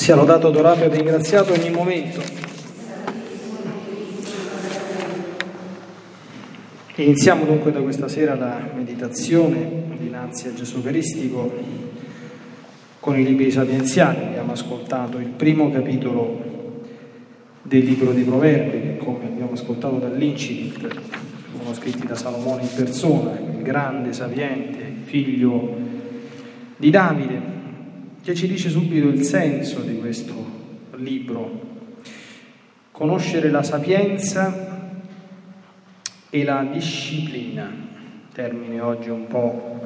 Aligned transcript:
Sia 0.00 0.14
lodato, 0.14 0.46
adorato 0.46 0.82
e 0.82 0.88
ringraziato 0.88 1.52
ogni 1.52 1.68
momento. 1.68 2.22
Iniziamo 6.94 7.44
dunque 7.44 7.70
da 7.70 7.80
questa 7.80 8.08
sera 8.08 8.34
la 8.34 8.66
meditazione 8.74 9.98
dinanzi 9.98 10.48
a 10.48 10.54
Gesù 10.54 10.76
Eucaristico 10.76 11.52
con 12.98 13.18
i 13.18 13.24
libri 13.24 13.50
sapienziali. 13.50 14.24
Abbiamo 14.24 14.52
ascoltato 14.52 15.18
il 15.18 15.28
primo 15.28 15.70
capitolo 15.70 16.44
del 17.60 17.84
libro 17.84 18.12
dei 18.12 18.24
Proverbi, 18.24 18.96
come 19.04 19.26
abbiamo 19.26 19.52
ascoltato 19.52 19.96
dall'incipit 19.96 20.98
sono 21.58 21.74
scritti 21.74 22.06
da 22.06 22.14
Salomone 22.14 22.62
in 22.62 22.74
persona, 22.74 23.38
il 23.38 23.62
grande, 23.62 24.14
sapiente, 24.14 24.82
figlio 25.02 25.76
di 26.78 26.88
Davide, 26.88 27.59
che 28.22 28.34
ci 28.34 28.46
dice 28.46 28.68
subito 28.68 29.08
il 29.08 29.22
senso 29.22 29.80
di 29.80 29.98
questo 29.98 30.34
libro. 30.96 31.68
Conoscere 32.90 33.50
la 33.50 33.62
sapienza 33.62 34.90
e 36.28 36.44
la 36.44 36.68
disciplina, 36.70 37.72
termine 38.32 38.80
oggi 38.80 39.08
un 39.08 39.26
po' 39.26 39.78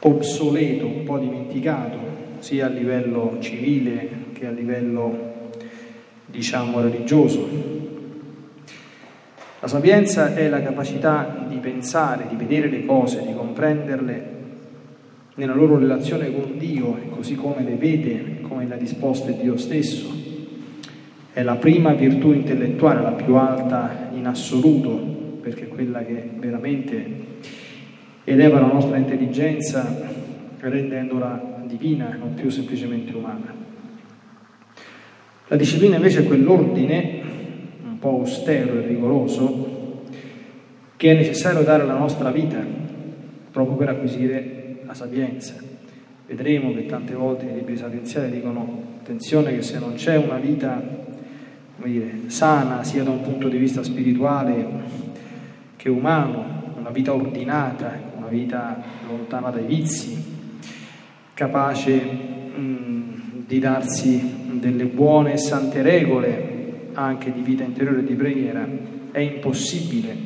obsoleto, 0.00 0.86
un 0.86 1.04
po' 1.04 1.18
dimenticato, 1.18 1.98
sia 2.38 2.66
a 2.66 2.68
livello 2.70 3.36
civile 3.40 4.08
che 4.32 4.46
a 4.46 4.50
livello, 4.50 5.50
diciamo, 6.24 6.80
religioso. 6.80 7.74
La 9.60 9.68
sapienza 9.68 10.34
è 10.34 10.48
la 10.48 10.62
capacità 10.62 11.44
di 11.48 11.56
pensare, 11.56 12.26
di 12.28 12.36
vedere 12.36 12.68
le 12.68 12.86
cose, 12.86 13.24
di 13.26 13.34
comprenderle 13.34 14.35
nella 15.36 15.54
loro 15.54 15.78
relazione 15.78 16.32
con 16.32 16.56
Dio, 16.58 16.98
così 17.10 17.34
come 17.34 17.62
le 17.62 17.76
vede, 17.76 18.40
come 18.42 18.66
le 18.66 18.74
ha 18.74 18.78
disposte 18.78 19.36
Dio 19.40 19.56
stesso. 19.56 20.12
È 21.32 21.42
la 21.42 21.56
prima 21.56 21.92
virtù 21.92 22.32
intellettuale, 22.32 23.02
la 23.02 23.12
più 23.12 23.34
alta 23.34 24.10
in 24.14 24.26
assoluto, 24.26 25.38
perché 25.40 25.64
è 25.64 25.68
quella 25.68 26.02
che 26.02 26.30
veramente 26.38 27.24
eleva 28.24 28.60
la 28.60 28.72
nostra 28.72 28.96
intelligenza 28.96 30.24
rendendola 30.58 31.54
divina 31.66 32.16
non 32.18 32.34
più 32.34 32.48
semplicemente 32.48 33.14
umana. 33.14 33.54
La 35.48 35.56
disciplina 35.56 35.96
invece 35.96 36.20
è 36.20 36.26
quell'ordine 36.26 37.20
un 37.84 37.98
po' 37.98 38.10
austero 38.10 38.80
e 38.80 38.86
rigoroso 38.86 40.04
che 40.96 41.12
è 41.12 41.14
necessario 41.14 41.62
dare 41.62 41.82
alla 41.82 41.98
nostra 41.98 42.30
vita 42.30 42.58
proprio 43.50 43.76
per 43.76 43.90
acquisire 43.90 44.65
la 44.86 44.94
sapienza. 44.94 45.54
Vedremo 46.26 46.72
che 46.72 46.86
tante 46.86 47.14
volte 47.14 47.46
i 47.46 47.54
libri 47.54 47.76
sapienziali 47.76 48.30
dicono 48.30 48.84
attenzione 49.00 49.54
che 49.54 49.62
se 49.62 49.78
non 49.78 49.94
c'è 49.94 50.16
una 50.16 50.38
vita 50.38 51.04
dire, 51.84 52.22
sana 52.28 52.82
sia 52.82 53.04
da 53.04 53.10
un 53.10 53.20
punto 53.20 53.48
di 53.48 53.58
vista 53.58 53.82
spirituale 53.82 54.66
che 55.76 55.88
umano, 55.88 56.72
una 56.76 56.90
vita 56.90 57.14
ordinata, 57.14 57.98
una 58.16 58.26
vita 58.26 58.82
lontana 59.08 59.50
dai 59.50 59.64
vizi, 59.64 60.16
capace 61.34 61.94
mh, 61.94 63.44
di 63.46 63.58
darsi 63.58 64.58
delle 64.58 64.86
buone 64.86 65.34
e 65.34 65.38
sante 65.38 65.82
regole 65.82 66.54
anche 66.94 67.32
di 67.32 67.40
vita 67.42 67.62
interiore 67.62 68.00
e 68.00 68.04
di 68.04 68.14
preghiera, 68.14 68.66
è 69.12 69.18
impossibile 69.18 70.16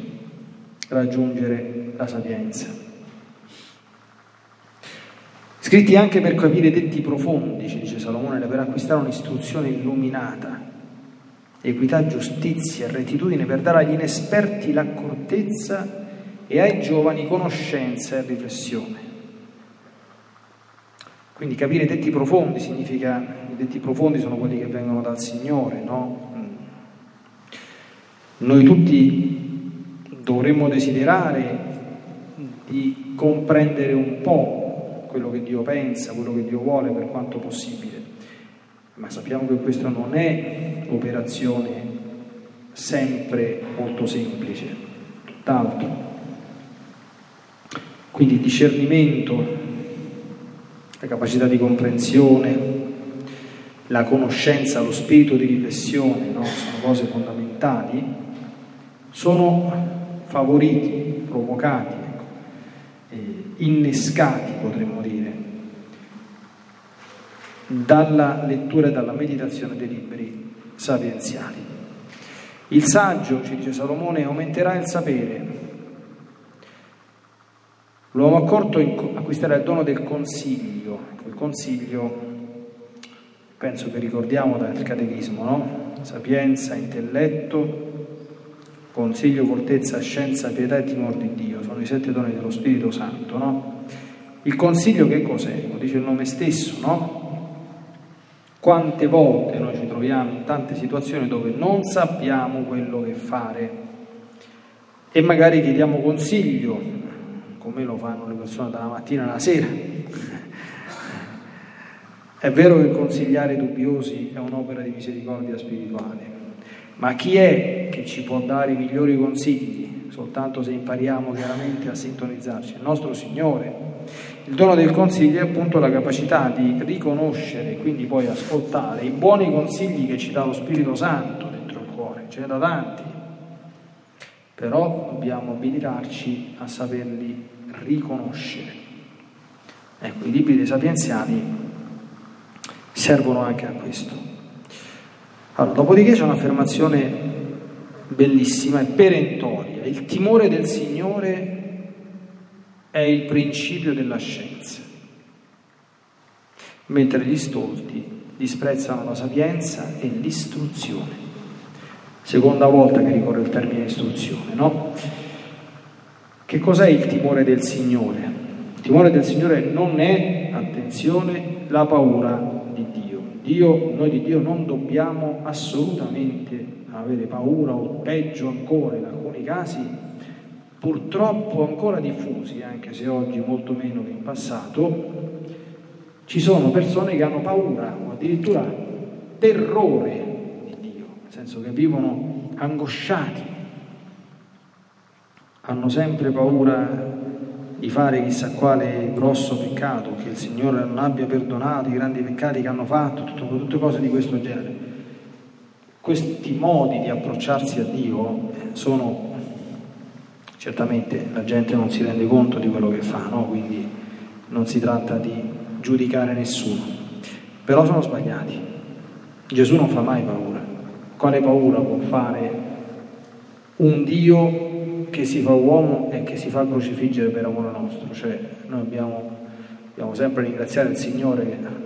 raggiungere 0.88 1.92
la 1.96 2.06
sapienza 2.06 2.79
scritti 5.60 5.96
anche 5.96 6.20
per 6.20 6.34
capire 6.34 6.70
detti 6.70 7.00
profondi, 7.00 7.68
ci 7.68 7.78
dice 7.78 7.98
Salomone, 7.98 8.44
per 8.46 8.58
acquistare 8.58 9.00
un'istruzione 9.00 9.68
illuminata, 9.68 10.68
equità, 11.60 12.06
giustizia, 12.06 12.90
rettitudine, 12.90 13.44
per 13.44 13.60
dare 13.60 13.84
agli 13.84 13.92
inesperti 13.92 14.72
l'accortezza 14.72 16.06
e 16.46 16.60
ai 16.60 16.80
giovani 16.80 17.26
conoscenza 17.28 18.18
e 18.18 18.24
riflessione. 18.26 19.08
Quindi 21.34 21.54
capire 21.54 21.86
detti 21.86 22.10
profondi 22.10 22.58
significa, 22.60 23.24
i 23.50 23.56
detti 23.56 23.78
profondi 23.78 24.18
sono 24.18 24.36
quelli 24.36 24.58
che 24.58 24.66
vengono 24.66 25.00
dal 25.00 25.18
Signore, 25.18 25.82
no? 25.82 26.28
Noi 28.38 28.64
tutti 28.64 29.70
dovremmo 30.22 30.68
desiderare 30.68 31.58
di 32.66 33.12
comprendere 33.14 33.92
un 33.92 34.20
po' 34.22 34.59
quello 35.10 35.28
che 35.32 35.42
Dio 35.42 35.62
pensa, 35.62 36.12
quello 36.12 36.32
che 36.32 36.44
Dio 36.44 36.60
vuole 36.60 36.90
per 36.90 37.08
quanto 37.08 37.38
possibile. 37.38 38.00
Ma 38.94 39.10
sappiamo 39.10 39.48
che 39.48 39.56
questa 39.56 39.88
non 39.88 40.14
è 40.14 40.84
operazione 40.88 41.98
sempre 42.72 43.60
molto 43.76 44.06
semplice, 44.06 44.66
tutt'altro. 45.24 46.08
Quindi 48.12 48.38
discernimento, 48.38 49.34
la 51.00 51.06
capacità 51.08 51.48
di 51.48 51.58
comprensione, 51.58 52.58
la 53.88 54.04
conoscenza, 54.04 54.80
lo 54.80 54.92
spirito 54.92 55.34
di 55.34 55.46
riflessione, 55.46 56.28
no? 56.30 56.44
sono 56.44 56.76
cose 56.82 57.04
fondamentali, 57.06 58.04
sono 59.10 59.72
favoriti, 60.26 61.24
provocati 61.26 61.99
innescati, 63.56 64.52
potremmo 64.60 65.00
dire, 65.00 65.32
dalla 67.66 68.44
lettura 68.44 68.88
e 68.88 68.92
dalla 68.92 69.12
meditazione 69.12 69.76
dei 69.76 69.88
libri 69.88 70.54
sapienziali. 70.74 71.68
Il 72.68 72.84
saggio, 72.84 73.42
ci 73.42 73.56
dice 73.56 73.72
Salomone, 73.72 74.24
aumenterà 74.24 74.74
il 74.74 74.86
sapere. 74.86 75.58
L'uomo 78.12 78.36
accorto 78.38 78.78
acquisterà 79.14 79.56
il 79.56 79.62
dono 79.62 79.82
del 79.82 80.02
consiglio. 80.04 80.98
Il 81.26 81.34
consiglio, 81.34 82.28
penso 83.56 83.90
che 83.90 83.98
ricordiamo 83.98 84.56
dal 84.56 84.82
catechismo, 84.82 85.44
no? 85.44 85.92
Sapienza, 86.02 86.74
intelletto, 86.74 87.89
consiglio, 88.92 89.44
fortezza, 89.44 90.00
scienza, 90.00 90.50
pietà 90.50 90.78
e 90.78 90.84
timore 90.84 91.16
di 91.18 91.34
Dio, 91.34 91.62
sono 91.62 91.80
i 91.80 91.86
sette 91.86 92.12
doni 92.12 92.32
dello 92.32 92.50
Spirito 92.50 92.90
Santo, 92.90 93.38
no? 93.38 93.84
Il 94.42 94.56
consiglio 94.56 95.06
che 95.06 95.22
cos'è? 95.22 95.66
Lo 95.70 95.78
dice 95.78 95.98
il 95.98 96.02
nome 96.02 96.24
stesso, 96.24 96.80
no? 96.80 97.18
Quante 98.58 99.06
volte 99.06 99.58
noi 99.58 99.74
ci 99.74 99.86
troviamo 99.86 100.30
in 100.32 100.44
tante 100.44 100.74
situazioni 100.74 101.28
dove 101.28 101.50
non 101.56 101.82
sappiamo 101.82 102.62
quello 102.62 103.02
che 103.02 103.14
fare 103.14 103.70
e 105.12 105.20
magari 105.22 105.62
chiediamo 105.62 106.00
consiglio, 106.00 106.80
come 107.58 107.84
lo 107.84 107.96
fanno 107.96 108.26
le 108.26 108.34
persone 108.34 108.70
dalla 108.70 108.86
mattina 108.86 109.24
alla 109.24 109.38
sera. 109.38 109.66
È 112.38 112.50
vero 112.50 112.76
che 112.80 112.90
consigliare 112.90 113.56
dubbiosi 113.56 114.30
è 114.32 114.38
un'opera 114.38 114.80
di 114.82 114.90
misericordia 114.90 115.58
spirituale, 115.58 116.29
ma 117.00 117.14
chi 117.14 117.36
è 117.36 117.88
che 117.90 118.04
ci 118.04 118.22
può 118.22 118.40
dare 118.40 118.72
i 118.72 118.76
migliori 118.76 119.16
consigli? 119.16 120.08
Soltanto 120.10 120.62
se 120.62 120.70
impariamo 120.72 121.32
chiaramente 121.32 121.88
a 121.88 121.94
sintonizzarci. 121.94 122.74
Il 122.74 122.82
nostro 122.82 123.14
Signore. 123.14 123.88
Il 124.44 124.54
dono 124.54 124.74
del 124.74 124.90
consiglio 124.90 125.38
è 125.38 125.42
appunto 125.42 125.78
la 125.78 125.90
capacità 125.90 126.52
di 126.54 126.76
riconoscere, 126.84 127.76
quindi 127.76 128.04
poi 128.04 128.26
ascoltare 128.26 129.06
i 129.06 129.10
buoni 129.10 129.50
consigli 129.50 130.06
che 130.06 130.18
ci 130.18 130.30
dà 130.30 130.44
lo 130.44 130.52
Spirito 130.52 130.94
Santo 130.94 131.46
dentro 131.46 131.80
il 131.80 131.86
cuore. 131.94 132.26
Ce 132.28 132.40
ne 132.40 132.46
da 132.46 132.58
tanti. 132.58 133.02
Però 134.54 135.08
dobbiamo 135.10 135.52
abilitarci 135.52 136.56
a 136.58 136.66
saperli 136.66 137.48
riconoscere. 137.84 138.72
Ecco, 140.00 140.26
i 140.26 140.30
libri 140.30 140.56
dei 140.56 140.66
sapienziali 140.66 141.42
servono 142.92 143.40
anche 143.40 143.66
a 143.66 143.70
questo. 143.70 144.39
Allora, 145.54 145.74
dopodiché 145.74 146.12
c'è 146.12 146.22
un'affermazione 146.22 147.28
bellissima 148.08 148.80
e 148.80 148.84
perentoria. 148.84 149.84
Il 149.84 150.04
timore 150.04 150.48
del 150.48 150.66
Signore 150.66 151.58
è 152.90 153.00
il 153.00 153.24
principio 153.24 153.94
della 153.94 154.16
scienza, 154.16 154.80
mentre 156.86 157.24
gli 157.24 157.36
stolti 157.36 158.18
disprezzano 158.36 159.04
la 159.04 159.14
sapienza 159.14 159.94
e 160.00 160.08
l'istruzione. 160.08 161.28
Seconda 162.22 162.66
volta 162.66 163.02
che 163.02 163.12
ricorre 163.12 163.40
il 163.40 163.48
termine 163.48 163.84
istruzione, 163.84 164.54
no? 164.54 164.92
Che 166.44 166.58
cos'è 166.58 166.88
il 166.88 167.06
timore 167.06 167.44
del 167.44 167.62
Signore? 167.62 168.18
Il 168.76 168.80
timore 168.82 169.10
del 169.10 169.24
Signore 169.24 169.60
non 169.60 170.00
è, 170.00 170.50
attenzione, 170.52 171.64
la 171.68 171.86
paura 171.86 172.62
di 172.72 172.86
Dio 172.92 173.09
Dio, 173.42 173.94
noi 173.94 174.10
di 174.10 174.22
Dio 174.22 174.40
non 174.40 174.66
dobbiamo 174.66 175.40
assolutamente 175.42 176.78
avere 176.92 177.26
paura 177.26 177.72
o 177.72 178.00
peggio 178.00 178.48
ancora 178.48 178.96
in 178.96 179.04
alcuni 179.04 179.44
casi, 179.44 179.78
purtroppo 180.78 181.66
ancora 181.66 182.00
diffusi, 182.00 182.62
anche 182.62 182.92
se 182.92 183.06
oggi 183.06 183.42
molto 183.44 183.72
meno 183.72 184.02
che 184.02 184.10
in 184.10 184.22
passato, 184.22 185.18
ci 186.24 186.40
sono 186.40 186.70
persone 186.70 187.16
che 187.16 187.22
hanno 187.22 187.40
paura 187.40 187.96
o 188.06 188.12
addirittura 188.12 188.64
terrore 189.38 190.24
di 190.66 190.76
Dio, 190.80 191.06
nel 191.22 191.32
senso 191.32 191.60
che 191.60 191.70
vivono 191.70 192.50
angosciati, 192.56 193.42
hanno 195.62 195.88
sempre 195.88 196.30
paura 196.30 197.09
di 197.80 197.88
fare 197.88 198.22
chissà 198.22 198.50
quale 198.50 199.10
grosso 199.14 199.56
peccato, 199.56 200.14
che 200.22 200.28
il 200.28 200.36
Signore 200.36 200.84
non 200.84 200.98
abbia 200.98 201.24
perdonato 201.24 201.88
i 201.88 201.92
grandi 201.92 202.20
peccati 202.20 202.60
che 202.60 202.68
hanno 202.68 202.84
fatto, 202.84 203.24
tutto, 203.24 203.46
tutte 203.46 203.78
cose 203.78 204.00
di 204.00 204.08
questo 204.10 204.38
genere. 204.38 204.88
Questi 205.98 206.52
modi 206.52 207.00
di 207.00 207.08
approcciarsi 207.08 207.80
a 207.80 207.84
Dio 207.84 208.50
sono 208.72 209.28
certamente 210.58 211.26
la 211.32 211.42
gente 211.42 211.74
non 211.74 211.90
si 211.90 212.02
rende 212.02 212.26
conto 212.26 212.58
di 212.58 212.68
quello 212.68 212.90
che 212.90 213.00
fa, 213.00 213.28
no? 213.30 213.46
quindi 213.46 213.88
non 214.48 214.66
si 214.66 214.78
tratta 214.78 215.16
di 215.16 215.32
giudicare 215.80 216.34
nessuno, 216.34 216.82
però 217.64 217.86
sono 217.86 218.02
sbagliati. 218.02 218.60
Gesù 219.46 219.76
non 219.76 219.88
fa 219.88 220.02
mai 220.02 220.22
paura. 220.22 220.60
Quale 221.16 221.40
paura 221.40 221.78
può 221.78 221.98
fare 222.00 222.58
un 223.76 224.04
Dio 224.04 224.79
che 225.10 225.24
si 225.24 225.40
fa 225.40 225.52
uomo 225.52 226.10
e 226.12 226.22
che 226.22 226.36
si 226.36 226.48
fa 226.48 226.66
crocifiggere 226.66 227.28
per 227.28 227.44
amore 227.44 227.70
nostro. 227.70 228.12
Cioè, 228.12 228.38
noi 228.66 228.80
abbiamo, 228.80 229.36
dobbiamo 229.88 230.14
sempre 230.14 230.44
ringraziare 230.44 230.90
il 230.90 230.96
Signore 230.96 231.78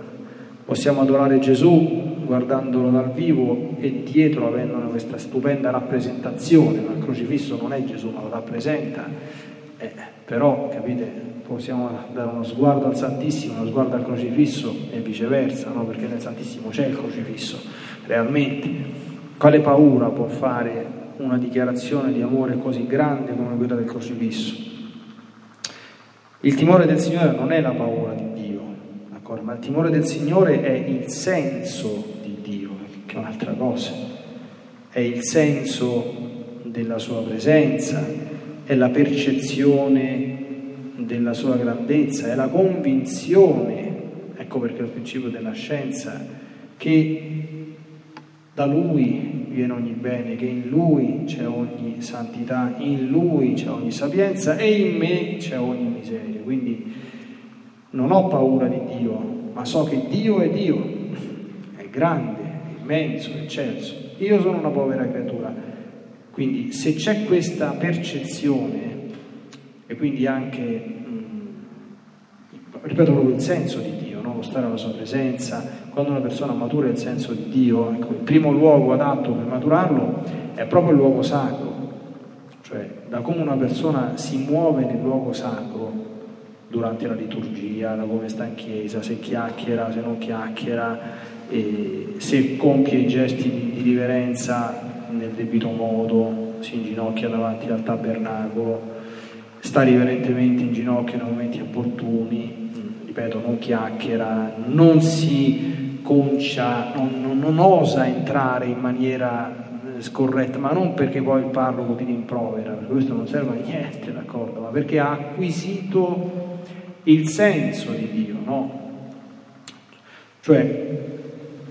possiamo 0.65 1.01
adorare 1.01 1.39
Gesù 1.39 2.23
guardandolo 2.25 2.89
dal 2.89 3.11
vivo 3.11 3.75
e 3.79 4.01
dietro 4.03 4.47
avendo 4.47 4.77
questa 4.89 5.17
stupenda 5.17 5.69
rappresentazione, 5.69 6.79
ma 6.79 6.93
il 6.93 7.03
crocifisso 7.03 7.57
non 7.61 7.71
è 7.71 7.83
Gesù, 7.83 8.09
ma 8.09 8.21
lo 8.21 8.29
rappresenta. 8.29 9.03
Eh, 9.77 9.91
però, 10.25 10.69
capite, 10.69 11.03
possiamo 11.45 11.89
dare 12.13 12.29
uno 12.29 12.43
sguardo 12.43 12.87
al 12.87 12.95
Santissimo, 12.95 13.59
uno 13.59 13.67
sguardo 13.67 13.95
al 13.95 14.03
crocifisso 14.03 14.75
e 14.91 14.99
viceversa, 14.99 15.69
no? 15.69 15.85
perché 15.85 16.07
nel 16.07 16.19
Santissimo 16.19 16.69
c'è 16.69 16.87
il 16.87 16.97
crocifisso, 16.97 17.59
realmente. 18.07 19.03
Quale 19.37 19.59
paura 19.59 20.07
può 20.07 20.25
fare 20.25 21.03
una 21.17 21.37
dichiarazione 21.37 22.11
di 22.11 22.21
amore 22.21 22.57
così 22.57 22.85
grande 22.85 23.35
come 23.35 23.55
quella 23.55 23.75
del 23.75 23.85
crocifisso. 23.85 24.63
Il 26.41 26.55
timore 26.55 26.85
del 26.85 26.99
Signore 26.99 27.35
non 27.35 27.51
è 27.51 27.61
la 27.61 27.71
paura 27.71 28.13
di 28.13 28.33
Dio, 28.33 28.61
d'accordo? 29.09 29.43
ma 29.43 29.53
il 29.53 29.59
timore 29.59 29.89
del 29.89 30.05
Signore 30.05 30.61
è 30.61 30.71
il 30.71 31.07
senso 31.07 32.05
di 32.21 32.37
Dio, 32.41 32.69
che 33.05 33.15
è 33.15 33.17
un'altra 33.17 33.53
cosa. 33.53 33.91
È 34.89 34.99
il 34.99 35.23
senso 35.23 36.13
della 36.63 36.99
sua 36.99 37.23
presenza, 37.23 38.05
è 38.63 38.75
la 38.75 38.89
percezione 38.89 40.43
della 40.97 41.33
sua 41.33 41.55
grandezza, 41.55 42.31
è 42.31 42.35
la 42.35 42.47
convinzione, 42.47 43.93
ecco 44.35 44.59
perché 44.59 44.81
il 44.81 44.89
principio 44.89 45.29
della 45.29 45.53
scienza, 45.53 46.25
che 46.77 47.54
da 48.55 48.65
Lui 48.65 49.47
viene 49.49 49.73
ogni 49.73 49.91
bene, 49.91 50.35
che 50.35 50.45
in 50.45 50.69
Lui 50.69 51.23
c'è 51.25 51.45
ogni 51.45 52.01
santità, 52.01 52.73
in 52.77 53.07
Lui 53.07 53.53
c'è 53.53 53.69
ogni 53.69 53.91
sapienza 53.91 54.55
e 54.55 54.71
in 54.71 54.97
me 54.97 55.35
c'è 55.37 55.59
ogni 55.59 55.89
miseria. 55.89 56.39
Quindi 56.41 56.93
non 57.91 58.11
ho 58.11 58.27
paura 58.27 58.67
di 58.67 58.79
Dio, 58.97 59.51
ma 59.53 59.65
so 59.65 59.83
che 59.83 60.05
Dio 60.09 60.39
è 60.39 60.49
Dio, 60.49 60.81
è 61.75 61.89
grande, 61.89 62.41
è 62.41 62.81
immenso, 62.81 63.31
è 63.31 63.41
eccelso. 63.41 63.93
Io 64.19 64.39
sono 64.39 64.57
una 64.57 64.69
povera 64.69 65.05
creatura. 65.05 65.53
Quindi 66.31 66.71
se 66.71 66.93
c'è 66.95 67.25
questa 67.25 67.71
percezione 67.71 68.93
e 69.85 69.95
quindi 69.97 70.25
anche, 70.27 70.61
mh, 70.61 71.47
ripeto 72.83 73.11
proprio 73.11 73.35
il 73.35 73.41
senso 73.41 73.79
di 73.79 73.91
Dio, 73.97 74.04
no? 74.35 74.41
lo 74.41 74.41
stare 74.41 74.65
alla 74.65 74.77
sua 74.77 74.91
presenza, 74.91 75.63
quando 75.89 76.11
una 76.11 76.19
persona 76.19 76.53
matura 76.53 76.87
il 76.87 76.97
senso 76.97 77.33
di 77.33 77.49
Dio, 77.49 77.91
ecco, 77.91 78.09
il 78.11 78.19
primo 78.23 78.51
luogo 78.51 78.93
adatto 78.93 79.31
per 79.31 79.45
maturarlo 79.45 80.23
è 80.53 80.65
proprio 80.65 80.91
il 80.91 80.97
luogo 80.97 81.21
sacro, 81.21 81.73
cioè 82.61 82.89
da 83.07 83.21
come 83.21 83.41
una 83.41 83.55
persona 83.55 84.13
si 84.15 84.37
muove 84.37 84.85
nel 84.85 85.01
luogo 85.01 85.33
sacro 85.33 85.91
durante 86.67 87.07
la 87.07 87.13
liturgia, 87.13 87.95
da 87.95 88.03
come 88.03 88.27
sta 88.27 88.45
in 88.45 88.55
chiesa, 88.55 89.01
se 89.01 89.19
chiacchiera, 89.19 89.91
se 89.91 90.01
non 90.01 90.17
chiacchiera, 90.17 90.99
se 92.17 92.57
compie 92.57 92.99
i 92.99 93.07
gesti 93.07 93.71
di 93.73 93.81
riverenza 93.81 94.81
nel 95.09 95.29
debito 95.29 95.69
modo, 95.69 96.55
si 96.59 96.75
inginocchia 96.75 97.29
davanti 97.29 97.69
al 97.69 97.83
tabernacolo, 97.83 98.93
sta 99.59 99.83
riverentemente 99.83 100.63
in 100.63 100.73
ginocchio 100.73 101.17
nei 101.17 101.25
momenti 101.27 101.59
opportuni, 101.61 102.64
ripeto, 103.15 103.39
non 103.39 103.57
chiacchiera, 103.59 104.53
non 104.65 105.01
si 105.01 105.99
concia, 106.03 106.91
non, 106.93 107.21
non, 107.21 107.39
non, 107.39 107.59
osa 107.59 108.05
entrare 108.05 108.65
in 108.65 108.77
maniera 108.77 109.55
eh, 109.97 110.01
scorretta, 110.01 110.57
ma 110.57 110.71
non 110.73 110.93
perché 110.93 111.21
poi 111.21 111.43
il 111.43 111.49
parroco 111.49 111.95
ti 111.95 112.03
rimprovera, 112.03 112.73
perché 112.73 112.91
questo 112.91 113.13
non 113.13 113.25
serve 113.25 113.57
a 113.57 113.65
niente, 113.65 114.11
d'accordo, 114.11 114.59
ma 114.59 114.67
perché 114.67 114.99
ha 114.99 115.11
acquisito 115.11 116.59
il 117.03 117.29
senso 117.29 117.91
di 117.91 118.11
Dio, 118.11 118.35
no? 118.43 118.83
Cioè, 120.41 120.99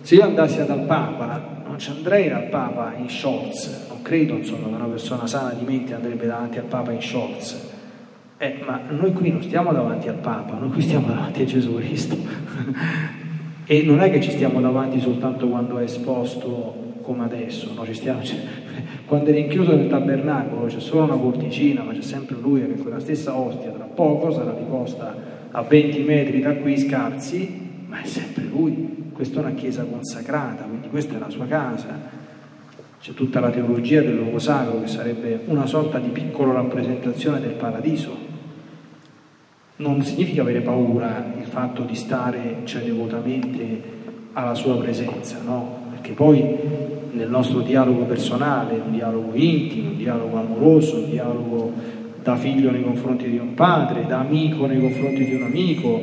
se 0.01 0.15
io 0.15 0.23
andassi 0.23 0.65
dal 0.65 0.87
Papa, 0.87 1.63
non 1.67 1.79
ci 1.79 1.91
andrei 1.91 2.31
dal 2.31 2.49
Papa 2.49 2.95
in 2.97 3.11
shorts, 3.11 3.89
non 3.89 4.01
credo 4.01 4.35
insomma 4.35 4.69
che 4.69 4.75
una 4.75 4.87
persona 4.87 5.27
sana 5.27 5.51
di 5.51 5.65
mente 5.65 5.93
andrebbe 5.93 6.27
davanti 6.27 6.59
al 6.59 6.65
Papa 6.65 6.91
in 6.91 7.03
shorts. 7.03 7.73
Eh, 8.45 8.59
ma 8.63 8.79
noi 8.91 9.11
qui 9.15 9.31
non 9.31 9.43
stiamo 9.43 9.73
davanti 9.73 10.07
al 10.09 10.17
Papa, 10.17 10.59
noi 10.59 10.69
qui 10.69 10.83
stiamo 10.83 11.07
davanti 11.07 11.41
a 11.43 11.45
Gesù 11.47 11.77
Cristo. 11.77 12.17
E 13.67 13.83
non 13.83 14.03
è 14.03 14.11
che 14.11 14.21
ci 14.21 14.31
stiamo 14.31 14.61
davanti 14.61 15.01
soltanto 15.01 15.49
quando 15.49 15.79
è 15.79 15.85
esposto 15.85 16.97
come 17.01 17.25
adesso, 17.25 17.73
no? 17.75 17.87
stiamo, 17.95 18.23
cioè, 18.23 18.37
quando 19.07 19.31
è 19.31 19.33
rinchiuso 19.33 19.75
nel 19.75 19.89
tabernacolo 19.89 20.67
c'è 20.67 20.81
solo 20.81 21.05
una 21.05 21.17
porticina, 21.17 21.83
ma 21.83 21.93
c'è 21.93 22.03
sempre 22.03 22.37
lui 22.39 22.61
che 22.61 22.75
quella 22.75 23.01
stessa 23.01 23.35
ostia 23.35 23.71
tra 23.71 23.85
poco 23.85 24.31
sarà 24.31 24.53
riposta 24.53 25.17
a 25.51 25.63
20 25.63 26.01
metri 26.01 26.41
da 26.41 26.55
qui 26.57 26.77
scarsi, 26.77 27.87
ma 27.87 28.03
è 28.03 28.05
sempre 28.05 28.45
lui. 28.45 29.13
Questa 29.15 29.41
è 29.41 29.45
una 29.45 29.55
chiesa 29.55 29.83
consacrata, 29.85 30.65
quindi 30.65 30.91
questa 30.91 31.17
è 31.17 31.19
la 31.19 31.31
sua 31.31 31.47
casa. 31.47 31.99
C'è 33.01 33.15
tutta 33.15 33.41
la 33.41 33.49
teologia 33.49 34.03
del 34.03 34.17
luogo 34.17 34.39
sacro 34.39 34.83
che 34.83 34.89
sarebbe 34.89 35.41
una 35.47 35.65
sorta 35.65 35.99
di 35.99 36.11
piccola 36.11 36.53
rappresentazione 36.53 37.41
del 37.41 37.53
paradiso, 37.53 38.24
non 39.77 40.03
significa 40.03 40.43
avere 40.43 40.61
paura 40.61 41.33
il 41.37 41.47
fatto 41.47 41.83
di 41.83 41.97
stare 41.97 42.59
cioè, 42.65 42.83
devotamente 42.83 43.83
alla 44.33 44.55
sua 44.55 44.77
presenza, 44.79 45.39
no? 45.45 45.83
Perché 45.91 46.13
poi 46.13 46.43
nel 47.13 47.29
nostro 47.29 47.61
dialogo 47.61 48.05
personale, 48.05 48.81
un 48.85 48.93
dialogo 48.93 49.33
intimo, 49.35 49.91
un 49.91 49.97
dialogo 49.97 50.37
amoroso, 50.37 50.99
un 50.99 51.11
dialogo 51.11 51.73
da 52.23 52.37
figlio 52.37 52.71
nei 52.71 52.83
confronti 52.83 53.29
di 53.29 53.39
un 53.39 53.55
padre, 53.55 54.07
da 54.07 54.21
amico 54.21 54.67
nei 54.67 54.81
confronti 54.81 55.25
di 55.25 55.35
un 55.35 55.43
amico, 55.43 56.03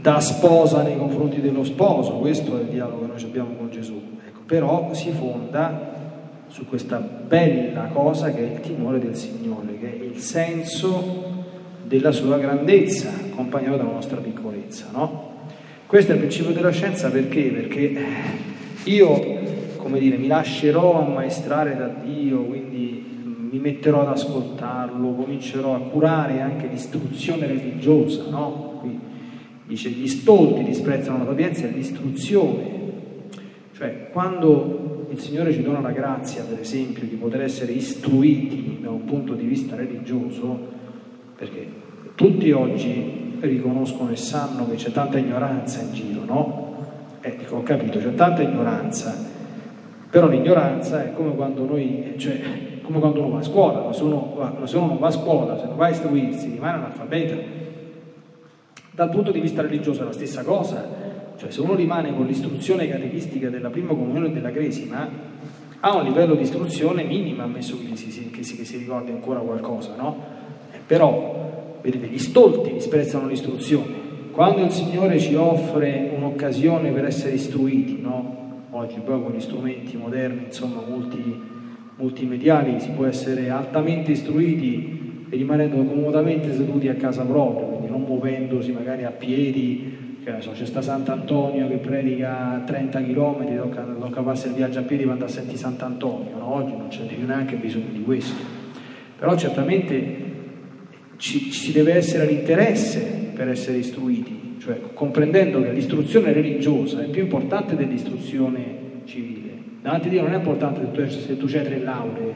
da 0.00 0.20
sposa 0.20 0.82
nei 0.82 0.96
confronti 0.96 1.40
dello 1.40 1.64
sposo, 1.64 2.12
questo 2.14 2.58
è 2.58 2.62
il 2.62 2.68
dialogo 2.68 3.02
che 3.02 3.06
noi 3.08 3.22
abbiamo 3.22 3.54
con 3.56 3.70
Gesù. 3.70 4.00
Ecco, 4.26 4.40
però 4.46 4.94
si 4.94 5.10
fonda 5.10 5.90
su 6.48 6.66
questa 6.66 6.98
bella 6.98 7.88
cosa 7.92 8.32
che 8.32 8.38
è 8.38 8.52
il 8.54 8.60
timore 8.60 8.98
del 8.98 9.16
Signore, 9.16 9.78
che 9.78 9.98
è 9.98 10.04
il 10.04 10.18
senso 10.18 11.31
della 11.92 12.10
sua 12.10 12.38
grandezza, 12.38 13.10
accompagnato 13.10 13.76
dalla 13.76 13.92
nostra 13.92 14.16
piccolezza. 14.16 14.86
No? 14.92 15.30
Questo 15.84 16.12
è 16.12 16.14
il 16.14 16.20
principio 16.20 16.52
della 16.52 16.70
scienza 16.70 17.10
perché? 17.10 17.42
Perché 17.50 17.94
io, 18.84 19.40
come 19.76 19.98
dire, 19.98 20.16
mi 20.16 20.26
lascerò 20.26 21.06
ammaestrare 21.06 21.76
da 21.76 21.88
Dio, 21.88 22.44
quindi 22.44 23.04
mi 23.50 23.58
metterò 23.58 24.00
ad 24.00 24.08
ascoltarlo, 24.08 25.12
comincerò 25.12 25.74
a 25.74 25.80
curare 25.80 26.40
anche 26.40 26.66
l'istruzione 26.66 27.46
religiosa, 27.46 28.24
no? 28.30 28.78
Qui 28.80 28.98
dice 29.66 29.90
gli 29.90 30.08
stolti 30.08 30.64
disprezzano 30.64 31.18
la 31.18 31.26
sapienza 31.26 31.66
e 31.66 31.72
l'istruzione. 31.72 32.80
Cioè, 33.76 34.08
quando 34.12 35.08
il 35.10 35.18
Signore 35.18 35.52
ci 35.52 35.62
dona 35.62 35.80
la 35.80 35.90
grazia, 35.90 36.42
per 36.42 36.58
esempio, 36.58 37.02
di 37.02 37.16
poter 37.16 37.42
essere 37.42 37.72
istruiti 37.72 38.78
da 38.80 38.88
un 38.88 39.04
punto 39.04 39.34
di 39.34 39.44
vista 39.44 39.76
religioso, 39.76 40.58
perché 41.36 41.81
tutti 42.14 42.50
oggi 42.50 43.36
riconoscono 43.40 44.10
e 44.10 44.16
sanno 44.16 44.68
che 44.68 44.76
c'è 44.76 44.92
tanta 44.92 45.18
ignoranza 45.18 45.80
in 45.80 45.92
giro, 45.92 46.24
no? 46.24 46.70
Eh, 47.20 47.36
dico, 47.36 47.56
ho 47.56 47.62
capito, 47.62 47.98
c'è 47.98 48.14
tanta 48.14 48.42
ignoranza, 48.42 49.14
però 50.10 50.28
l'ignoranza 50.28 51.04
è 51.04 51.12
come 51.12 51.34
quando 51.34 51.64
noi, 51.64 52.14
cioè, 52.16 52.40
come 52.82 52.98
quando 52.98 53.20
uno 53.20 53.30
va 53.30 53.38
a 53.38 53.42
scuola, 53.42 53.92
se 53.92 54.02
uno, 54.02 54.34
va, 54.36 54.66
se 54.66 54.76
uno 54.76 54.86
non 54.86 54.98
va 54.98 55.06
a 55.06 55.12
scuola, 55.12 55.58
se 55.58 55.66
non 55.66 55.76
va 55.76 55.86
a 55.86 55.90
istruirsi, 55.90 56.50
rimane 56.50 56.78
analfabeta. 56.78 57.60
Dal 58.94 59.08
punto 59.08 59.30
di 59.30 59.40
vista 59.40 59.62
religioso 59.62 60.02
è 60.02 60.04
la 60.04 60.12
stessa 60.12 60.42
cosa, 60.42 60.86
cioè 61.36 61.50
se 61.50 61.60
uno 61.60 61.74
rimane 61.74 62.14
con 62.14 62.26
l'istruzione 62.26 62.88
catechistica 62.88 63.48
della 63.48 63.70
prima 63.70 63.94
comunione 63.94 64.26
e 64.26 64.32
della 64.32 64.50
cresima, 64.50 65.08
ha 65.80 65.96
un 65.96 66.04
livello 66.04 66.34
di 66.34 66.42
istruzione 66.42 67.02
minimo, 67.02 67.42
ammesso 67.42 67.76
che 67.78 67.96
si, 67.96 68.30
che 68.30 68.42
si, 68.42 68.56
che 68.56 68.64
si 68.64 68.76
ricordi 68.76 69.10
ancora 69.10 69.40
qualcosa, 69.40 69.94
no? 69.96 70.16
Eh, 70.72 70.78
però 70.86 71.61
Vedete, 71.82 72.06
gli 72.06 72.18
stolti 72.18 72.72
disprezzano 72.72 73.26
l'istruzione, 73.26 74.10
quando 74.30 74.62
il 74.62 74.70
Signore 74.70 75.18
ci 75.18 75.34
offre 75.34 76.12
un'occasione 76.16 76.92
per 76.92 77.06
essere 77.06 77.32
istruiti, 77.32 78.00
no? 78.00 78.66
oggi 78.70 79.00
poi 79.04 79.20
con 79.20 79.32
gli 79.32 79.40
strumenti 79.40 79.96
moderni, 79.96 80.44
insomma, 80.44 80.80
multi, 80.86 81.40
multimediali, 81.96 82.78
si 82.78 82.90
può 82.90 83.04
essere 83.04 83.50
altamente 83.50 84.12
istruiti 84.12 85.26
e 85.28 85.36
rimanendo 85.36 85.82
comodamente 85.82 86.54
seduti 86.54 86.86
a 86.86 86.94
casa 86.94 87.24
propria, 87.24 87.66
quindi 87.66 87.88
non 87.88 88.02
muovendosi 88.02 88.70
magari 88.70 89.02
a 89.02 89.10
piedi, 89.10 90.20
che 90.22 90.34
so, 90.38 90.52
c'è 90.52 90.64
sta 90.64 90.82
Sant'Antonio 90.82 91.66
che 91.66 91.78
predica 91.78 92.52
a 92.52 92.58
30 92.60 93.02
km, 93.02 93.56
tocca, 93.56 93.82
tocca 93.82 94.22
farsi 94.22 94.46
il 94.46 94.54
viaggio 94.54 94.78
a 94.78 94.82
piedi 94.82 95.02
quando 95.02 95.26
senti 95.26 95.56
Sant'Antonio, 95.56 96.36
no? 96.38 96.54
oggi 96.54 96.76
non 96.76 96.86
c'è 96.88 97.02
neanche 97.26 97.56
bisogno 97.56 97.90
di 97.90 98.02
questo, 98.02 98.40
però 99.18 99.36
certamente 99.36 100.30
ci, 101.22 101.52
ci 101.52 101.70
deve 101.70 101.94
essere 101.94 102.26
l'interesse 102.26 103.30
per 103.32 103.48
essere 103.48 103.78
istruiti, 103.78 104.56
cioè 104.58 104.80
comprendendo 104.92 105.62
che 105.62 105.70
l'istruzione 105.70 106.32
religiosa 106.32 107.00
è 107.00 107.06
più 107.06 107.22
importante 107.22 107.76
dell'istruzione 107.76 109.02
civile. 109.04 109.50
Davanti 109.82 110.08
a 110.08 110.10
Dio 110.10 110.22
non 110.22 110.32
è 110.32 110.38
importante 110.38 111.08
se 111.08 111.36
tu, 111.36 111.46
c'hai 111.46 111.62
tre 111.62 111.78
lauree, 111.78 112.34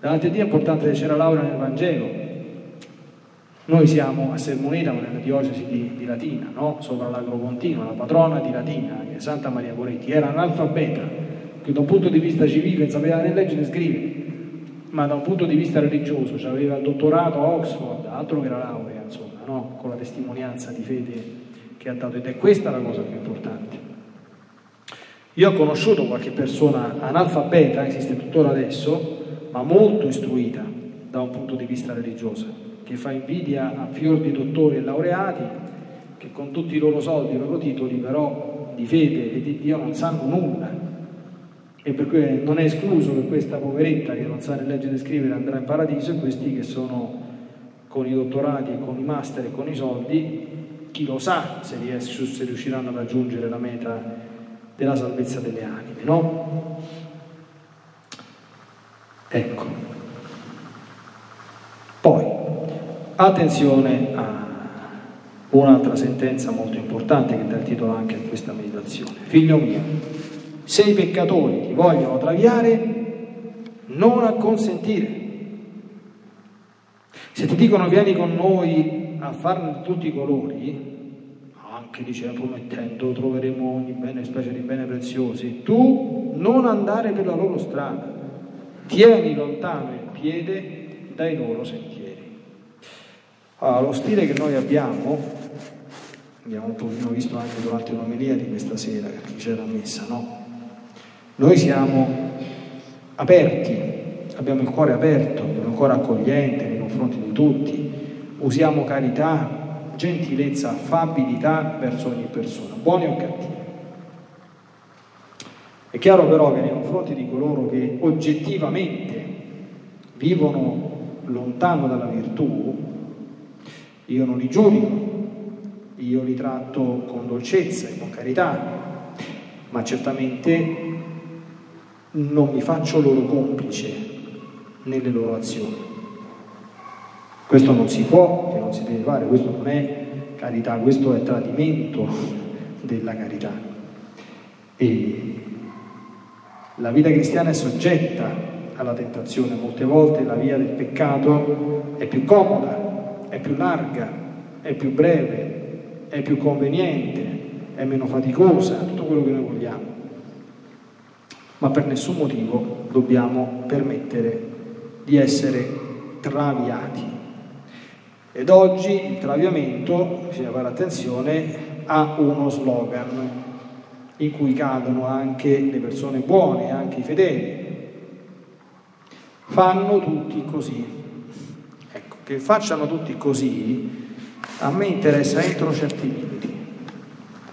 davanti 0.00 0.26
a 0.26 0.30
Dio 0.30 0.40
è 0.40 0.44
importante 0.44 0.92
se 0.92 1.00
c'è 1.00 1.06
la 1.06 1.14
laurea 1.14 1.42
nel 1.42 1.56
Vangelo. 1.56 2.20
Noi 3.66 3.86
siamo 3.86 4.32
a 4.32 4.36
Sermoneta, 4.36 4.90
nella 4.90 5.20
diocesi 5.22 5.64
di, 5.64 5.92
di 5.96 6.04
Latina, 6.04 6.50
no? 6.52 6.78
sopra 6.80 7.08
l'Agropontino, 7.08 7.84
la 7.84 7.92
patrona 7.92 8.40
di 8.40 8.50
Latina, 8.50 9.06
che 9.08 9.16
è 9.16 9.20
Santa 9.20 9.48
Maria 9.48 9.74
Coretti, 9.74 10.10
era 10.10 10.30
analfabeta, 10.30 11.02
che 11.62 11.70
da 11.70 11.78
un 11.78 11.86
punto 11.86 12.08
di 12.08 12.18
vista 12.18 12.48
civile 12.48 12.90
sapeva 12.90 13.22
né 13.22 13.32
leggere 13.32 13.60
né 13.60 13.66
scrivere, 13.66 14.21
ma 14.92 15.06
da 15.06 15.14
un 15.14 15.22
punto 15.22 15.46
di 15.46 15.56
vista 15.56 15.80
religioso, 15.80 16.38
cioè 16.38 16.50
aveva 16.50 16.76
il 16.76 16.82
dottorato 16.82 17.38
a 17.38 17.46
Oxford, 17.46 18.06
altro 18.06 18.40
che 18.40 18.48
la 18.48 18.58
laurea, 18.58 19.02
insomma, 19.02 19.40
no? 19.46 19.76
con 19.80 19.88
la 19.88 19.96
testimonianza 19.96 20.70
di 20.70 20.82
fede 20.82 21.22
che 21.78 21.88
ha 21.88 21.94
dato 21.94 22.16
ed 22.16 22.26
è 22.26 22.36
questa 22.36 22.70
la 22.70 22.78
cosa 22.78 23.00
più 23.00 23.16
importante. 23.16 23.90
Io 25.34 25.48
ho 25.48 25.54
conosciuto 25.54 26.06
qualche 26.06 26.30
persona 26.30 26.94
analfabeta, 27.00 27.86
esiste 27.86 28.18
tuttora 28.18 28.50
adesso, 28.50 29.48
ma 29.50 29.62
molto 29.62 30.06
istruita 30.06 30.62
da 31.08 31.22
un 31.22 31.30
punto 31.30 31.54
di 31.54 31.64
vista 31.64 31.94
religioso, 31.94 32.46
che 32.82 32.96
fa 32.96 33.12
invidia 33.12 33.72
a 33.74 33.88
fior 33.90 34.20
di 34.20 34.30
dottori 34.30 34.76
e 34.76 34.82
laureati 34.82 35.42
che 36.18 36.30
con 36.32 36.50
tutti 36.50 36.76
i 36.76 36.78
loro 36.78 37.00
soldi 37.00 37.32
e 37.32 37.36
i 37.36 37.38
loro 37.38 37.56
titoli 37.56 37.94
però 37.94 38.74
di 38.76 38.84
fede 38.84 39.32
e 39.32 39.42
di 39.42 39.58
Dio 39.58 39.78
non 39.78 39.94
sanno 39.94 40.26
nulla 40.26 40.91
e 41.82 41.92
per 41.92 42.06
cui 42.06 42.42
non 42.44 42.58
è 42.58 42.64
escluso 42.64 43.12
che 43.14 43.26
questa 43.26 43.56
poveretta 43.56 44.14
che 44.14 44.22
non 44.22 44.40
sa 44.40 44.54
né 44.54 44.62
leggere 44.62 44.92
né 44.92 44.98
scrivere 44.98 45.34
andrà 45.34 45.58
in 45.58 45.64
paradiso 45.64 46.12
e 46.12 46.18
questi 46.18 46.54
che 46.54 46.62
sono 46.62 47.30
con 47.88 48.06
i 48.06 48.14
dottorati 48.14 48.70
e 48.70 48.78
con 48.78 48.98
i 48.98 49.02
master 49.02 49.46
e 49.46 49.50
con 49.50 49.68
i 49.68 49.74
soldi, 49.74 50.46
chi 50.92 51.04
lo 51.04 51.18
sa 51.18 51.58
se, 51.62 51.76
riesce, 51.80 52.24
se 52.24 52.44
riusciranno 52.44 52.90
a 52.90 52.92
raggiungere 52.92 53.48
la 53.48 53.58
meta 53.58 54.00
della 54.76 54.94
salvezza 54.94 55.40
delle 55.40 55.64
anime, 55.64 56.02
no? 56.02 56.80
Ecco. 59.28 59.64
Poi, 62.00 62.24
attenzione 63.16 64.14
a 64.14 64.46
un'altra 65.50 65.96
sentenza 65.96 66.50
molto 66.50 66.76
importante 66.76 67.36
che 67.36 67.46
dà 67.46 67.56
il 67.56 67.64
titolo 67.64 67.94
anche 67.94 68.14
a 68.14 68.28
questa 68.28 68.52
meditazione. 68.52 69.12
Figlio 69.24 69.58
mio, 69.58 69.80
se 70.72 70.84
i 70.84 70.94
peccatori 70.94 71.66
ti 71.66 71.74
vogliono 71.74 72.16
traviare, 72.16 72.94
non 73.88 74.24
acconsentire. 74.24 75.20
Se 77.32 77.44
ti 77.44 77.56
dicono 77.56 77.90
vieni 77.90 78.16
con 78.16 78.34
noi 78.34 79.18
a 79.18 79.32
farne 79.32 79.82
tutti 79.82 80.06
i 80.06 80.14
colori, 80.14 81.10
anche 81.74 82.02
diceva 82.02 82.32
promettendo 82.32 83.12
troveremo 83.12 83.70
ogni 83.70 83.92
bene, 83.92 84.24
specie 84.24 84.50
di 84.50 84.60
bene 84.60 84.86
preziosi, 84.86 85.60
tu 85.62 86.32
non 86.36 86.64
andare 86.64 87.10
per 87.10 87.26
la 87.26 87.34
loro 87.34 87.58
strada, 87.58 88.10
tieni 88.86 89.34
lontano 89.34 89.90
il 89.92 90.18
piede 90.18 91.10
dai 91.14 91.36
loro 91.36 91.64
sentieri. 91.64 92.38
Allora, 93.58 93.80
lo 93.80 93.92
stile 93.92 94.26
che 94.26 94.38
noi 94.38 94.54
abbiamo, 94.54 95.18
abbiamo 96.46 96.64
un 96.68 96.74
pochino 96.76 97.10
visto 97.10 97.36
anche 97.36 97.60
durante 97.60 97.92
l'omelia 97.92 98.36
di 98.36 98.48
questa 98.48 98.78
sera, 98.78 99.08
che 99.08 99.34
c'era 99.36 99.64
messa, 99.64 100.06
no? 100.08 100.40
Noi 101.36 101.56
siamo 101.56 102.30
aperti, 103.14 103.74
abbiamo 104.36 104.60
il 104.60 104.68
cuore 104.68 104.92
aperto, 104.92 105.42
abbiamo 105.42 105.70
il 105.70 105.74
cuore 105.74 105.94
accogliente 105.94 106.66
nei 106.66 106.78
confronti 106.78 107.18
di 107.18 107.32
tutti, 107.32 107.92
usiamo 108.38 108.84
carità, 108.84 109.92
gentilezza, 109.96 110.70
affabilità 110.70 111.78
verso 111.80 112.08
ogni 112.08 112.26
persona, 112.30 112.74
buoni 112.74 113.06
o 113.06 113.16
cattivi. 113.16 113.54
È 115.90 115.98
chiaro 115.98 116.26
però 116.26 116.52
che 116.52 116.60
nei 116.60 116.70
confronti 116.70 117.14
di 117.14 117.28
coloro 117.28 117.66
che 117.68 117.96
oggettivamente 118.00 119.24
vivono 120.16 120.90
lontano 121.24 121.88
dalla 121.88 122.06
virtù, 122.06 122.76
io 124.04 124.24
non 124.26 124.36
li 124.36 124.50
giudico, 124.50 125.10
io 125.96 126.22
li 126.22 126.34
tratto 126.34 127.04
con 127.06 127.26
dolcezza 127.26 127.88
e 127.88 127.98
con 127.98 128.10
carità, 128.10 128.80
ma 129.70 129.84
certamente 129.84 130.81
non 132.12 132.50
mi 132.52 132.60
faccio 132.60 133.00
loro 133.00 133.22
complice 133.22 133.90
nelle 134.84 135.08
loro 135.08 135.34
azioni. 135.34 135.90
Questo 137.46 137.72
non 137.72 137.88
si 137.88 138.02
può 138.02 138.52
e 138.54 138.58
non 138.58 138.72
si 138.72 138.82
deve 138.84 139.02
fare, 139.02 139.26
questo 139.26 139.50
non 139.50 139.66
è 139.66 140.06
carità, 140.36 140.76
questo 140.76 141.14
è 141.14 141.22
tradimento 141.22 142.06
della 142.82 143.14
carità. 143.16 143.50
E 144.76 145.34
la 146.76 146.90
vita 146.90 147.10
cristiana 147.10 147.50
è 147.50 147.54
soggetta 147.54 148.50
alla 148.76 148.94
tentazione, 148.94 149.54
molte 149.54 149.84
volte 149.84 150.24
la 150.24 150.34
via 150.34 150.56
del 150.56 150.68
peccato 150.68 151.94
è 151.98 152.06
più 152.06 152.24
comoda, 152.24 153.26
è 153.28 153.38
più 153.40 153.54
larga, 153.56 154.10
è 154.60 154.74
più 154.74 154.92
breve, 154.92 156.08
è 156.08 156.20
più 156.22 156.36
conveniente, 156.36 157.24
è 157.74 157.84
meno 157.84 158.06
faticosa, 158.06 158.76
tutto 158.76 159.04
quello 159.04 159.24
che 159.24 159.30
noi 159.30 159.44
vogliamo 159.44 159.91
ma 161.62 161.70
per 161.70 161.86
nessun 161.86 162.16
motivo 162.16 162.88
dobbiamo 162.90 163.62
permettere 163.68 164.48
di 165.04 165.16
essere 165.16 165.64
traviati. 166.20 167.04
Ed 168.32 168.48
oggi 168.48 169.12
il 169.12 169.18
traviamento, 169.20 170.26
bisogna 170.28 170.50
fare 170.50 170.66
attenzione, 170.66 171.84
ha 171.86 172.16
uno 172.18 172.50
slogan 172.50 173.30
in 174.16 174.32
cui 174.32 174.54
cadono 174.54 175.06
anche 175.06 175.60
le 175.60 175.78
persone 175.78 176.18
buone, 176.18 176.72
anche 176.72 176.98
i 176.98 177.02
fedeli. 177.04 177.66
Fanno 179.44 180.00
tutti 180.00 180.44
così. 180.44 180.84
Ecco, 181.92 182.16
che 182.24 182.40
facciano 182.40 182.88
tutti 182.88 183.16
così, 183.16 184.08
a 184.58 184.70
me 184.70 184.86
interessa 184.86 185.40
entro 185.40 185.72
certi 185.72 186.12
limiti, 186.12 186.56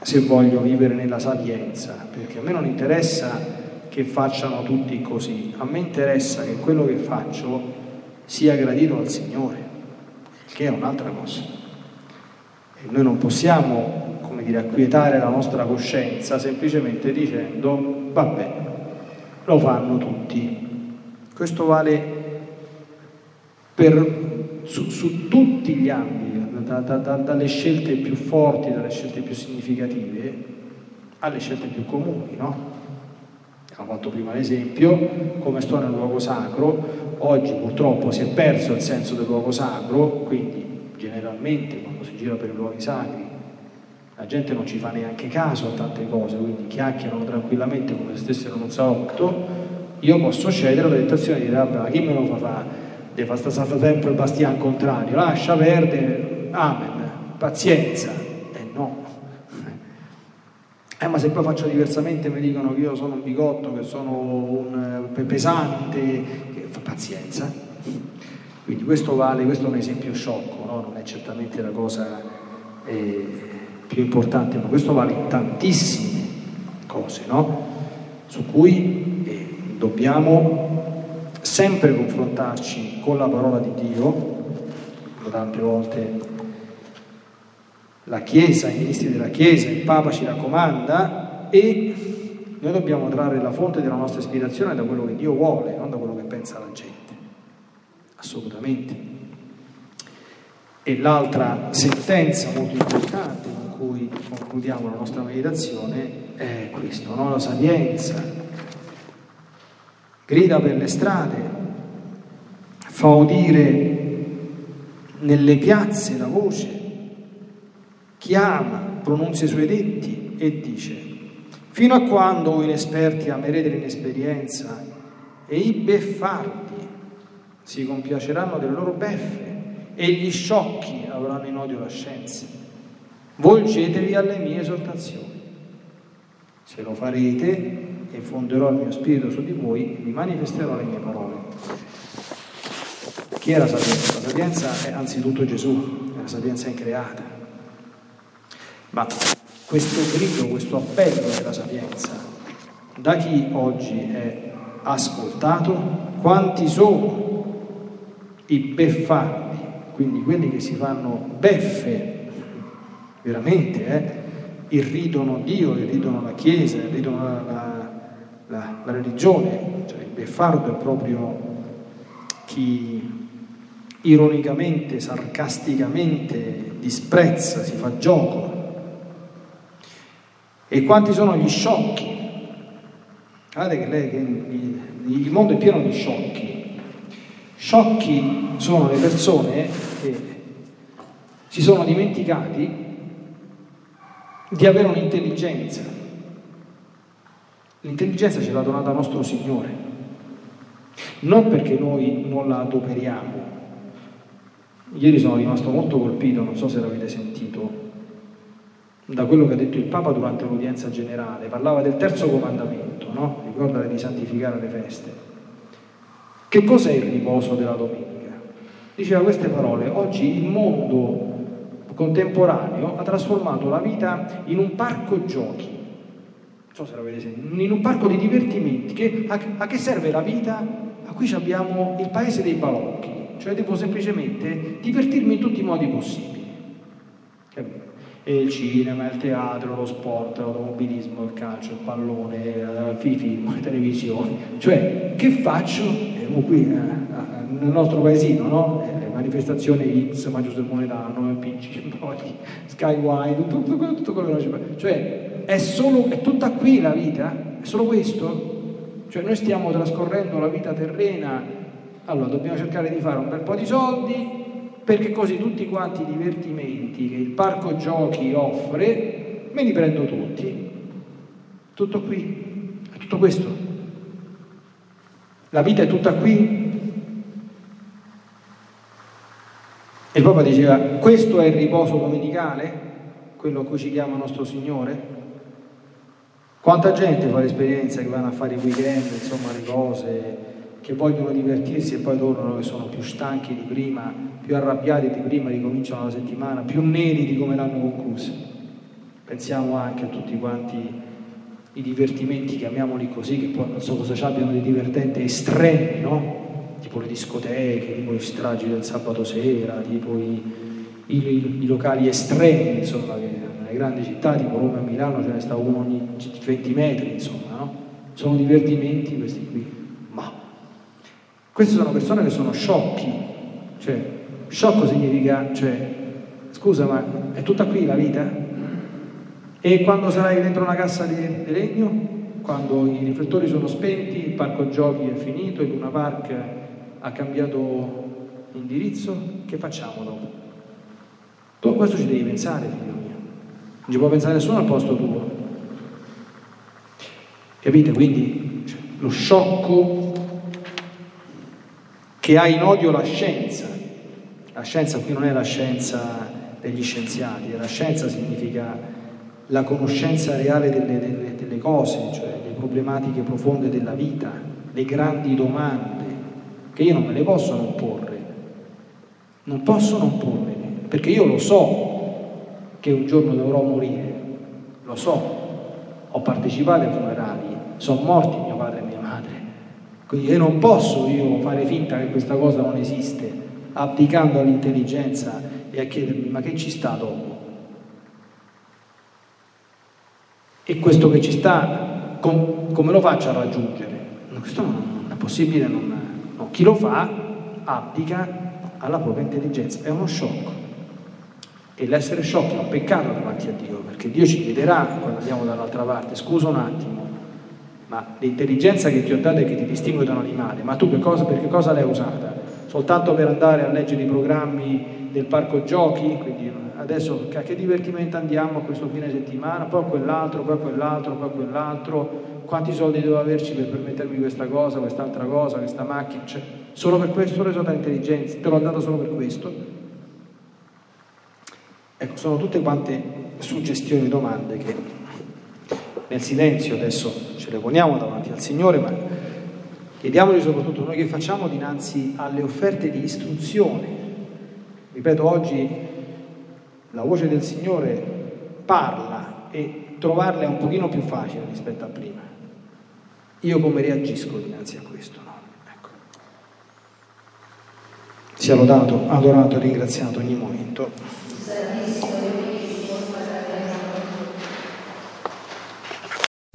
se 0.02 0.20
voglio 0.22 0.62
vivere 0.62 0.96
nella 0.96 1.20
sapienza, 1.20 2.08
perché 2.12 2.40
a 2.40 2.42
me 2.42 2.52
non 2.52 2.66
interessa 2.66 3.68
che 3.90 4.04
facciano 4.04 4.64
tutti 4.64 5.02
così. 5.02 5.54
A 5.58 5.66
me 5.66 5.80
interessa 5.80 6.44
che 6.44 6.54
quello 6.54 6.86
che 6.86 6.96
faccio 6.96 7.78
sia 8.26 8.56
gradito 8.56 8.98
al 8.98 9.10
Signore, 9.10 9.58
che 10.54 10.66
è 10.66 10.70
un'altra 10.70 11.10
cosa. 11.10 11.42
E 11.42 12.88
noi 12.90 13.04
non 13.04 13.18
possiamo, 13.18 14.20
come 14.22 14.44
dire, 14.44 14.60
acquietare 14.60 15.18
la 15.18 15.30
nostra 15.30 15.66
coscienza 15.66 16.38
semplicemente 16.38 17.12
dicendo, 17.12 18.12
vabbè, 18.14 18.54
lo 19.46 19.60
fanno 19.60 19.98
tutti. 19.98 20.68
Questo 21.34 21.66
vale 21.66 22.18
per, 23.74 24.62
su, 24.64 24.90
su, 24.90 25.28
tutti 25.28 25.74
gli 25.74 25.90
ambiti, 25.90 26.64
da, 26.64 26.80
da, 26.82 26.98
da, 26.98 27.16
dalle 27.16 27.48
scelte 27.48 27.94
più 27.96 28.16
forti, 28.16 28.72
dalle 28.72 28.92
scelte 28.92 29.22
più 29.22 29.34
significative, 29.34 30.46
alle 31.20 31.40
scelte 31.40 31.68
più 31.68 31.86
comuni, 31.86 32.36
no? 32.38 32.79
Ho 33.82 33.86
fatto 33.86 34.10
prima 34.10 34.34
l'esempio, 34.34 35.38
come 35.40 35.62
sto 35.62 35.80
nel 35.80 35.92
luogo 35.92 36.20
sacro, 36.20 37.16
oggi 37.20 37.54
purtroppo 37.54 38.12
si 38.12 38.22
è 38.22 38.28
perso 38.28 38.74
il 38.74 38.82
senso 38.82 39.16
del 39.16 39.26
luogo 39.26 39.52
sacro, 39.52 40.10
quindi 40.26 40.92
generalmente 40.98 41.82
quando 41.82 42.04
si 42.04 42.16
gira 42.18 42.36
per 42.36 42.50
i 42.50 42.56
luoghi 42.56 42.82
sacri 42.82 43.28
la 44.20 44.26
gente 44.26 44.54
non 44.54 44.66
ci 44.66 44.80
fa 44.80 44.92
neanche 44.92 45.30
caso 45.30 45.68
a 45.68 45.78
tante 45.78 46.06
cose, 46.10 46.36
quindi 46.36 46.68
chiacchierano 46.68 47.24
tranquillamente 47.24 47.96
come 47.96 48.18
se 48.18 48.24
stessero 48.24 48.56
in 48.56 48.64
un 48.64 48.70
salotto, 48.70 49.48
io 50.00 50.20
posso 50.20 50.52
cedere 50.52 50.88
alla 50.88 50.96
tentazione 50.98 51.40
di 51.40 51.46
dire, 51.46 51.56
vabbè, 51.56 51.90
chi 51.90 52.02
me 52.02 52.14
lo 52.14 52.26
fa 52.26 52.36
fare? 52.36 52.66
Deve 53.16 53.34
fare 53.34 53.50
sempre 53.50 54.10
il 54.10 54.16
bastian 54.18 54.58
contrario, 54.58 55.16
lascia 55.16 55.56
perdere, 55.56 56.50
amen, 56.52 57.12
pazienza, 57.38 58.12
eh, 61.02 61.08
ma 61.08 61.18
se 61.18 61.30
poi 61.30 61.44
faccio 61.44 61.66
diversamente 61.68 62.28
mi 62.30 62.42
dicono 62.42 62.74
che 62.74 62.82
io 62.82 62.94
sono 62.94 63.14
un 63.14 63.24
bigotto, 63.24 63.74
che 63.74 63.84
sono 63.84 64.12
un 64.12 65.08
eh, 65.16 65.22
pesante, 65.24 66.00
che... 66.54 66.68
pazienza. 66.84 67.52
Quindi 68.66 68.84
questo 68.84 69.16
vale, 69.16 69.46
questo 69.46 69.66
è 69.66 69.70
un 69.70 69.78
esempio 69.78 70.14
sciocco, 70.14 70.66
no? 70.66 70.82
non 70.82 70.98
è 70.98 71.04
certamente 71.04 71.62
la 71.62 71.70
cosa 71.70 72.22
è 72.84 73.16
più 73.88 74.04
importante, 74.04 74.58
ma 74.58 74.68
questo 74.68 74.94
vale 74.94 75.14
in 75.14 75.28
tantissime 75.28 76.20
cose, 76.86 77.22
no? 77.28 77.68
Su 78.28 78.46
cui 78.52 79.24
eh, 79.24 79.56
dobbiamo 79.78 81.32
sempre 81.42 81.96
confrontarci 81.96 83.00
con 83.00 83.18
la 83.18 83.28
parola 83.28 83.60
di 83.60 83.72
Dio, 83.74 84.38
tante 85.32 85.60
volte 85.60 86.20
la 88.10 88.22
Chiesa, 88.22 88.70
i 88.70 88.78
ministri 88.78 89.12
della 89.12 89.30
Chiesa, 89.30 89.70
il 89.70 89.84
Papa 89.84 90.10
ci 90.10 90.26
raccomanda 90.26 91.48
e 91.52 91.94
noi 92.60 92.72
dobbiamo 92.72 93.08
trarre 93.08 93.40
la 93.40 93.52
fonte 93.52 93.82
della 93.82 93.96
nostra 93.96 94.20
ispirazione 94.20 94.74
da 94.76 94.84
quello 94.84 95.06
che 95.06 95.16
Dio 95.16 95.34
vuole, 95.34 95.78
non 95.78 95.92
da 95.92 95.98
quello 95.98 96.16
che 96.16 96.24
pensa 96.24 96.58
la 96.58 96.72
gente. 96.74 97.14
Assolutamente. 98.16 99.08
E 100.82 100.98
l'altra 100.98 101.68
sentenza 101.70 102.50
molto 102.56 102.74
importante 102.74 103.48
con 103.48 103.78
cui 103.78 104.10
concludiamo 104.30 104.90
la 104.90 104.96
nostra 104.96 105.22
meditazione 105.22 106.36
è 106.36 106.70
questo, 106.72 107.14
no? 107.14 107.30
la 107.30 107.40
sapienza. 107.40 108.16
Grida 110.26 110.60
per 110.60 110.78
le 110.78 110.88
strade, 110.88 111.50
fa 112.80 113.08
udire 113.08 113.98
nelle 115.20 115.58
piazze 115.58 116.18
la 116.18 116.28
voce 116.28 116.79
chiama, 118.20 119.00
pronuncia 119.02 119.46
i 119.46 119.48
suoi 119.48 119.66
detti 119.66 120.36
e 120.38 120.60
dice, 120.60 120.96
fino 121.72 121.96
a 121.96 122.02
quando 122.02 122.52
voi 122.52 122.66
inesperti 122.66 123.30
amerete 123.30 123.70
l'inesperienza 123.70 124.86
e 125.48 125.58
i 125.58 125.72
beffardi 125.72 126.88
si 127.64 127.86
compiaceranno 127.86 128.58
delle 128.60 128.74
loro 128.74 128.92
beffe 128.92 129.58
e 129.96 130.12
gli 130.12 130.30
sciocchi 130.32 131.06
avranno 131.10 131.48
in 131.48 131.58
odio 131.58 131.80
la 131.80 131.88
scienza. 131.88 132.46
Volgetevi 133.38 134.14
alle 134.16 134.38
mie 134.38 134.60
esortazioni. 134.60 135.42
Se 136.64 136.82
lo 136.82 136.94
farete, 136.94 137.88
infonderò 138.12 138.70
il 138.70 138.76
mio 138.76 138.92
spirito 138.92 139.32
su 139.32 139.44
di 139.44 139.54
voi 139.54 139.96
e 139.96 140.02
vi 140.04 140.12
manifesterò 140.12 140.76
le 140.76 140.84
mie 140.84 141.00
parole. 141.00 141.36
Chi 143.40 143.52
è 143.54 143.58
la 143.58 143.68
sapienza? 143.68 144.14
La 144.14 144.28
sapienza 144.28 144.90
è 144.90 144.92
anzitutto 144.92 145.46
Gesù, 145.46 146.14
è 146.18 146.22
la 146.22 146.28
sapienza 146.28 146.68
increata. 146.68 147.39
Ma 148.92 149.06
questo 149.66 150.18
grido, 150.18 150.48
questo 150.48 150.78
appello 150.78 151.30
della 151.30 151.54
sapienza, 151.54 152.10
da 152.98 153.18
chi 153.18 153.50
oggi 153.52 154.00
è 154.00 154.52
ascoltato, 154.82 156.08
quanti 156.22 156.68
sono 156.68 157.28
i 158.48 158.58
beffardi, 158.60 159.58
quindi 159.94 160.24
quelli 160.24 160.50
che 160.50 160.60
si 160.60 160.74
fanno 160.74 161.30
beffe, 161.38 162.32
veramente, 163.22 163.86
eh, 163.86 164.76
irridono 164.76 165.42
Dio, 165.44 165.78
irridono 165.78 166.24
la 166.24 166.34
Chiesa, 166.34 166.78
irridono 166.78 167.24
la, 167.24 167.42
la, 167.42 167.92
la, 168.48 168.82
la 168.86 168.92
religione, 168.92 169.84
cioè 169.86 170.00
il 170.00 170.10
beffardo 170.14 170.76
è 170.76 170.82
proprio 170.82 171.48
chi 172.46 173.28
ironicamente, 174.02 175.00
sarcasticamente 175.00 176.78
disprezza, 176.80 177.64
si 177.64 177.74
fa 177.74 177.98
gioco 178.00 178.59
e 180.70 180.84
quanti 180.84 181.12
sono 181.12 181.36
gli 181.36 181.50
sciocchi? 181.50 182.18
Guardate 183.52 183.80
che, 183.80 183.88
lei, 183.88 184.10
che 184.10 184.18
il 184.18 185.32
mondo 185.32 185.54
è 185.54 185.58
pieno 185.58 185.82
di 185.82 185.92
sciocchi. 185.92 186.80
Sciocchi 187.58 188.50
sono 188.58 188.88
le 188.90 188.98
persone 188.98 189.68
che 190.02 190.24
si 191.48 191.62
sono 191.62 191.84
dimenticati 191.84 192.88
di 194.50 194.66
avere 194.66 194.88
un'intelligenza. 194.88 195.82
L'intelligenza 197.82 198.40
ce 198.40 198.52
l'ha 198.52 198.62
donata 198.62 198.92
nostro 198.92 199.24
Signore, 199.24 199.70
non 201.22 201.48
perché 201.48 201.80
noi 201.80 202.26
non 202.28 202.48
la 202.48 202.60
adoperiamo. 202.60 203.48
Ieri 204.94 205.18
sono 205.18 205.36
rimasto 205.36 205.70
molto 205.70 205.98
colpito, 205.98 206.44
non 206.44 206.56
so 206.56 206.68
se 206.68 206.80
l'avete 206.80 207.08
sentito, 207.08 207.89
da 209.14 209.26
quello 209.26 209.48
che 209.48 209.54
ha 209.54 209.58
detto 209.58 209.78
il 209.78 209.86
Papa 209.86 210.12
durante 210.12 210.46
l'udienza 210.46 210.90
generale, 210.92 211.48
parlava 211.48 211.82
del 211.82 211.98
terzo 211.98 212.30
comandamento, 212.30 213.12
no? 213.12 213.42
ricordate 213.46 213.88
di 213.88 213.98
santificare 213.98 214.60
le 214.60 214.68
feste. 214.68 215.12
Che 216.48 216.64
cos'è 216.64 216.92
il 216.92 217.10
riposo 217.10 217.56
della 217.56 217.72
domenica? 217.72 218.40
Diceva 218.94 219.22
queste 219.22 219.48
parole, 219.48 219.88
oggi 219.88 220.38
il 220.38 220.48
mondo 220.48 221.28
contemporaneo 221.96 222.98
ha 222.98 223.04
trasformato 223.04 223.68
la 223.68 223.80
vita 223.80 224.44
in 224.46 224.60
un 224.60 224.76
parco 224.76 225.26
giochi, 225.26 225.68
non 225.68 226.74
so 226.74 226.86
se 226.86 226.96
l'avete 226.96 227.20
sentito, 227.20 227.60
in 227.60 227.72
un 227.72 227.82
parco 227.82 228.08
di 228.08 228.18
divertimenti, 228.18 228.94
che, 228.94 229.26
a, 229.28 229.40
a 229.58 229.68
che 229.68 229.78
serve 229.78 230.12
la 230.12 230.22
vita? 230.22 230.88
A 231.06 231.14
qui 231.14 231.32
abbiamo 231.34 231.98
il 232.00 232.10
paese 232.10 232.44
dei 232.44 232.54
balocchi, 232.54 233.10
cioè 233.40 233.56
devo 233.56 233.76
semplicemente 233.76 234.78
divertirmi 234.82 235.34
in 235.34 235.40
tutti 235.40 235.62
i 235.62 235.64
modi 235.64 235.88
possibili. 235.88 236.46
Capito? 237.52 237.89
Il 238.34 238.50
cinema, 238.50 239.10
il 239.10 239.18
teatro, 239.18 239.76
lo 239.76 239.86
sport, 239.86 240.38
l'automobilismo, 240.38 241.24
il 241.24 241.34
calcio, 241.34 241.72
il 241.72 241.78
pallone, 241.84 242.36
il 242.38 242.96
film, 242.98 243.54
le 243.54 243.60
televisioni. 243.60 244.38
Cioè, 244.58 245.14
che 245.16 245.30
faccio? 245.32 245.84
Siamo 245.84 246.42
qui 246.42 246.62
eh, 246.62 246.68
nel 246.68 247.72
nostro 247.72 248.02
paesino, 248.02 248.48
no? 248.48 248.84
Eh, 248.84 249.00
le 249.00 249.10
manifestazioni 249.12 250.12
X, 250.14 250.28
Maggio 250.28 250.52
Sermone 250.52 250.86
d'anno, 250.86 251.36
PC, 251.38 251.82
Skywide, 252.66 253.36
tutto, 253.36 253.64
tutto, 253.64 253.96
tutto 253.96 254.14
quello 254.14 254.36
che 254.36 254.48
c'è. 254.48 254.76
Cioè, 254.76 255.44
è, 255.46 255.58
solo, 255.58 256.10
è 256.10 256.22
tutta 256.22 256.52
qui 256.52 256.82
la 256.82 256.92
vita? 256.92 257.58
È 257.62 257.66
solo 257.66 257.86
questo? 257.86 258.58
Cioè, 259.10 259.24
noi 259.24 259.36
stiamo 259.36 259.72
trascorrendo 259.72 260.38
la 260.38 260.50
vita 260.50 260.74
terrena, 260.74 261.42
allora 262.06 262.28
dobbiamo 262.28 262.58
cercare 262.58 262.94
di 262.94 263.00
fare 263.00 263.18
un 263.18 263.30
bel 263.30 263.40
po' 263.40 263.56
di 263.56 263.66
soldi, 263.66 264.39
perché 264.90 265.12
così 265.12 265.38
tutti 265.38 265.70
quanti 265.70 266.02
i 266.02 266.06
divertimenti 266.06 267.10
che 267.10 267.16
il 267.16 267.30
parco 267.30 267.78
giochi 267.78 268.34
offre, 268.34 269.52
me 269.52 269.62
li 269.62 269.72
prendo 269.72 270.04
tutti. 270.08 270.72
Tutto 271.76 272.02
qui, 272.02 272.80
è 272.92 272.98
tutto 272.98 273.20
questo. 273.20 273.48
La 275.52 275.62
vita 275.62 275.84
è 275.84 275.88
tutta 275.88 276.16
qui. 276.16 276.72
E 280.12 280.18
il 280.18 280.24
Papa 280.24 280.42
diceva, 280.42 280.80
questo 280.80 281.40
è 281.40 281.46
il 281.46 281.54
riposo 281.54 281.96
domenicale, 281.98 282.80
quello 283.36 283.60
a 283.60 283.66
cui 283.66 283.78
ci 283.78 283.92
chiama 283.92 284.18
nostro 284.18 284.44
Signore? 284.44 285.18
Quanta 286.62 286.94
gente 286.94 287.28
fa 287.28 287.42
l'esperienza 287.42 288.02
che 288.02 288.08
vanno 288.08 288.30
a 288.30 288.32
fare 288.32 288.56
i 288.56 288.58
weekend, 288.58 289.04
insomma, 289.04 289.52
le 289.52 289.64
cose, 289.64 290.38
che 290.90 290.96
vogliono 290.96 291.30
divertirsi 291.30 291.94
e 291.94 291.98
poi 292.00 292.18
tornano 292.18 292.56
che 292.56 292.64
sono 292.64 292.86
più 292.86 293.04
stanchi 293.04 293.54
di 293.54 293.62
prima, 293.62 294.12
più 294.44 294.56
arrabbiati 294.56 295.08
di 295.12 295.20
prima, 295.20 295.52
ricominciano 295.52 296.06
la 296.06 296.10
settimana, 296.10 296.62
più 296.62 296.82
neri 296.82 297.28
di 297.28 297.38
come 297.38 297.56
l'hanno 297.56 297.80
conclusa. 297.80 298.32
Pensiamo 299.24 299.76
anche 299.76 300.06
a 300.06 300.08
tutti 300.08 300.36
quanti 300.40 300.78
i 301.74 301.82
divertimenti, 301.84 302.56
chiamiamoli 302.56 303.08
così, 303.10 303.40
che 303.40 303.56
poi 303.56 303.70
non 303.70 303.80
so 303.80 303.98
cosa 303.98 304.16
ci 304.16 304.24
abbiano 304.24 304.52
di 304.52 304.62
divertente, 304.62 305.22
estremi, 305.22 306.02
no? 306.02 306.78
Tipo 306.80 307.00
le 307.02 307.08
discoteche, 307.08 307.98
tipo 307.98 308.12
le 308.12 308.20
stragi 308.20 308.68
del 308.68 308.84
sabato 308.84 309.24
sera, 309.24 309.82
tipo 309.88 310.18
i, 310.18 310.42
i, 311.06 311.18
i, 311.18 311.58
i 311.62 311.66
locali 311.68 312.08
estremi, 312.08 312.80
insomma, 312.80 313.14
che 313.14 313.30
nelle 313.62 313.78
grandi 313.78 314.04
città, 314.04 314.34
tipo 314.34 314.58
Roma 314.58 314.80
e 314.80 314.90
Milano 314.90 315.22
ce 315.22 315.34
ne 315.34 315.40
sta 315.40 315.56
uno 315.56 315.82
ogni 315.82 316.02
20 316.44 316.74
metri, 316.74 317.12
insomma, 317.12 317.58
no? 317.60 317.76
Sono 318.14 318.38
divertimenti 318.38 319.20
questi 319.20 319.48
qui. 319.52 319.79
Queste 321.60 321.76
sono 321.76 321.92
persone 321.92 322.24
che 322.24 322.30
sono 322.30 322.54
sciocchi, 322.54 323.12
cioè 323.80 324.02
sciocco 324.48 324.88
significa, 324.88 325.52
cioè, 325.54 325.94
scusa 326.52 326.86
ma 326.86 327.34
è 327.34 327.44
tutta 327.44 327.66
qui 327.66 327.86
la 327.86 327.96
vita? 327.96 328.26
E 329.60 329.84
quando 329.84 330.10
sarai 330.10 330.42
dentro 330.42 330.64
una 330.64 330.76
cassa 330.76 331.06
di, 331.06 331.18
legno? 331.52 331.92
Quando 332.42 332.88
i 332.88 333.04
riflettori 333.04 333.50
sono 333.50 333.68
spenti, 333.68 334.28
il 334.28 334.34
parco 334.36 334.70
giochi 334.70 335.10
è 335.10 335.16
finito, 335.16 335.62
il 335.62 335.72
Luna 335.72 335.90
Park 335.90 336.34
ha 337.00 337.12
cambiato 337.12 338.06
indirizzo, 338.54 339.18
che 339.46 339.58
facciamo 339.58 340.06
dopo? 340.06 340.32
Tu 341.60 341.68
a 341.68 341.74
questo 341.74 341.98
ci 341.98 342.06
devi 342.06 342.24
pensare, 342.24 342.68
figlio 342.68 342.94
mio. 342.94 343.16
Non 343.82 343.90
ci 343.90 343.98
può 343.98 344.08
pensare 344.08 344.36
nessuno 344.36 344.60
al 344.60 344.66
posto 344.66 344.96
tuo. 344.96 345.30
Capite? 347.60 347.92
Quindi 347.92 348.64
cioè, 348.66 348.80
lo 349.00 349.10
sciocco 349.10 350.09
che 352.30 352.38
ha 352.38 352.46
in 352.46 352.62
odio 352.62 352.92
la 352.92 353.02
scienza. 353.02 353.66
La 354.54 354.62
scienza 354.62 355.00
qui 355.00 355.14
non 355.14 355.24
è 355.24 355.32
la 355.32 355.42
scienza 355.42 356.30
degli 356.62 356.84
scienziati, 356.84 357.58
la 357.58 357.66
scienza 357.66 358.08
significa 358.08 358.78
la 359.48 359.64
conoscenza 359.64 360.36
reale 360.36 360.70
delle, 360.70 361.00
delle, 361.00 361.34
delle 361.34 361.58
cose, 361.58 361.98
cioè 362.14 362.38
le 362.46 362.52
problematiche 362.56 363.22
profonde 363.22 363.70
della 363.70 363.96
vita, 363.96 364.32
le 364.72 364.86
grandi 364.86 365.34
domande, 365.34 366.06
che 366.76 366.84
io 366.84 366.94
non 366.94 367.06
me 367.06 367.14
le 367.14 367.24
posso 367.24 367.56
non 367.56 367.74
porre, 367.74 368.20
non 369.46 369.64
posso 369.64 369.98
non 369.98 370.20
porre, 370.20 370.54
perché 370.88 371.10
io 371.10 371.26
lo 371.26 371.40
so, 371.40 372.78
che 372.80 372.92
un 372.92 373.08
giorno 373.08 373.34
dovrò 373.34 373.64
morire, 373.64 374.14
lo 374.84 374.96
so, 374.96 375.38
ho 376.12 376.22
partecipato 376.22 376.84
ai 376.84 376.92
funerali, 376.92 377.58
sono 377.78 378.02
morti 378.02 378.38
mio 378.38 378.56
padre 378.56 378.82
e 378.82 378.84
mia 378.84 378.99
quindi 380.10 380.32
io 380.32 380.40
non 380.40 380.58
posso 380.58 381.08
io 381.08 381.40
fare 381.40 381.68
finta 381.68 382.00
che 382.00 382.10
questa 382.10 382.34
cosa 382.34 382.62
non 382.62 382.78
esiste, 382.78 383.32
abdicando 383.74 384.40
all'intelligenza 384.40 385.40
e 385.70 385.80
a 385.80 385.86
chiedermi 385.86 386.30
ma 386.30 386.42
che 386.42 386.58
ci 386.58 386.72
sta 386.72 386.96
dopo? 386.96 387.38
E 390.64 390.80
questo 390.80 391.12
che 391.12 391.22
ci 391.22 391.32
sta, 391.32 392.18
com- 392.20 392.74
come 392.74 392.92
lo 392.92 393.00
faccio 393.02 393.30
a 393.30 393.34
raggiungere? 393.34 394.00
Questo 394.40 394.64
non 394.64 395.12
è 395.12 395.14
possibile, 395.14 395.68
non, 395.68 396.02
no. 396.36 396.48
chi 396.50 396.64
lo 396.64 396.74
fa 396.74 397.08
abdica 397.64 398.28
alla 398.80 398.98
propria 398.98 399.26
intelligenza, 399.26 399.84
è 399.84 399.90
uno 399.90 400.08
shock. 400.08 400.50
E 401.76 401.86
l'essere 401.86 402.24
sciocchi 402.24 402.56
è 402.56 402.58
un 402.58 402.70
peccato 402.70 403.12
davanti 403.12 403.48
a 403.48 403.52
Dio, 403.52 403.78
perché 403.86 404.10
Dio 404.10 404.26
ci 404.26 404.42
chiederà 404.42 404.86
quando 405.00 405.20
andiamo 405.20 405.46
dall'altra 405.46 405.84
parte, 405.84 406.16
scusa 406.16 406.48
un 406.48 406.56
attimo, 406.56 407.09
ma 407.90 408.16
l'intelligenza 408.20 408.90
che 408.90 409.04
ti 409.04 409.12
ho 409.12 409.20
dato 409.20 409.40
è 409.40 409.46
che 409.46 409.56
ti 409.56 409.66
distingue 409.66 410.06
da 410.06 410.12
un 410.12 410.20
animale, 410.20 410.62
ma 410.62 410.76
tu 410.76 410.90
che 410.92 411.00
cosa, 411.00 411.26
per 411.26 411.42
che 411.42 411.48
cosa 411.48 411.72
l'hai 411.72 411.84
usata? 411.84 412.38
Soltanto 412.68 413.16
per 413.16 413.28
andare 413.28 413.66
a 413.66 413.72
leggere 413.72 414.04
i 414.04 414.06
programmi 414.06 415.10
del 415.12 415.26
parco 415.26 415.64
giochi, 415.64 416.16
quindi 416.22 416.52
adesso 416.78 417.28
a 417.34 417.42
che 417.42 417.56
divertimento 417.56 418.16
andiamo 418.16 418.60
questo 418.60 418.88
fine 418.94 419.10
settimana, 419.10 419.66
poi 419.66 419.86
quell'altro, 419.86 420.44
poi 420.44 420.60
quell'altro, 420.60 421.16
poi 421.16 421.32
quell'altro, 421.32 422.22
quanti 422.46 422.74
soldi 422.74 423.02
devo 423.02 423.18
averci 423.18 423.54
per 423.54 423.66
permettermi 423.66 424.20
questa 424.20 424.46
cosa, 424.46 424.78
quest'altra 424.78 425.24
cosa, 425.26 425.58
questa 425.58 425.84
macchina, 425.84 426.26
cioè, 426.26 426.42
solo 426.74 427.00
per 427.00 427.10
questo 427.10 427.42
ho 427.42 427.44
reso 427.44 427.64
la 427.64 427.74
intelligenza, 427.74 428.38
te 428.40 428.50
l'ho 428.50 428.60
dato 428.60 428.80
solo 428.80 428.98
per 428.98 429.16
questo. 429.16 429.52
Ecco, 431.98 432.16
sono 432.18 432.38
tutte 432.38 432.62
quante 432.62 433.02
suggestioni, 433.40 434.08
domande 434.08 434.58
che 434.58 434.99
nel 436.10 436.22
silenzio 436.22 436.76
adesso 436.76 437.38
ce 437.38 437.52
le 437.52 437.60
poniamo 437.60 437.98
davanti 437.98 438.32
al 438.32 438.40
Signore, 438.40 438.80
ma 438.80 438.92
chiediamoli 440.00 440.42
soprattutto 440.42 440.84
noi 440.84 440.98
che 440.98 441.06
facciamo 441.06 441.48
dinanzi 441.48 442.14
alle 442.18 442.42
offerte 442.42 442.90
di 442.90 443.04
istruzione. 443.04 443.98
Ripeto, 444.92 445.30
oggi 445.30 445.70
la 446.92 447.04
voce 447.04 447.28
del 447.28 447.44
Signore 447.44 447.94
parla 448.66 449.50
e 449.52 449.96
trovarla 450.00 450.42
è 450.42 450.48
un 450.48 450.58
pochino 450.58 450.90
più 450.90 451.02
facile 451.02 451.44
rispetto 451.48 451.86
a 451.86 451.88
prima. 451.88 452.22
Io 453.42 453.60
come 453.60 453.82
reagisco 453.82 454.38
dinanzi 454.38 454.78
a 454.78 454.82
questo? 454.90 455.20
No? 455.24 455.34
Ecco. 455.76 455.90
Sia 458.34 458.56
lodato, 458.56 459.08
adorato 459.10 459.58
e 459.58 459.60
ringraziato 459.60 460.18
ogni 460.18 460.36
momento. 460.36 460.90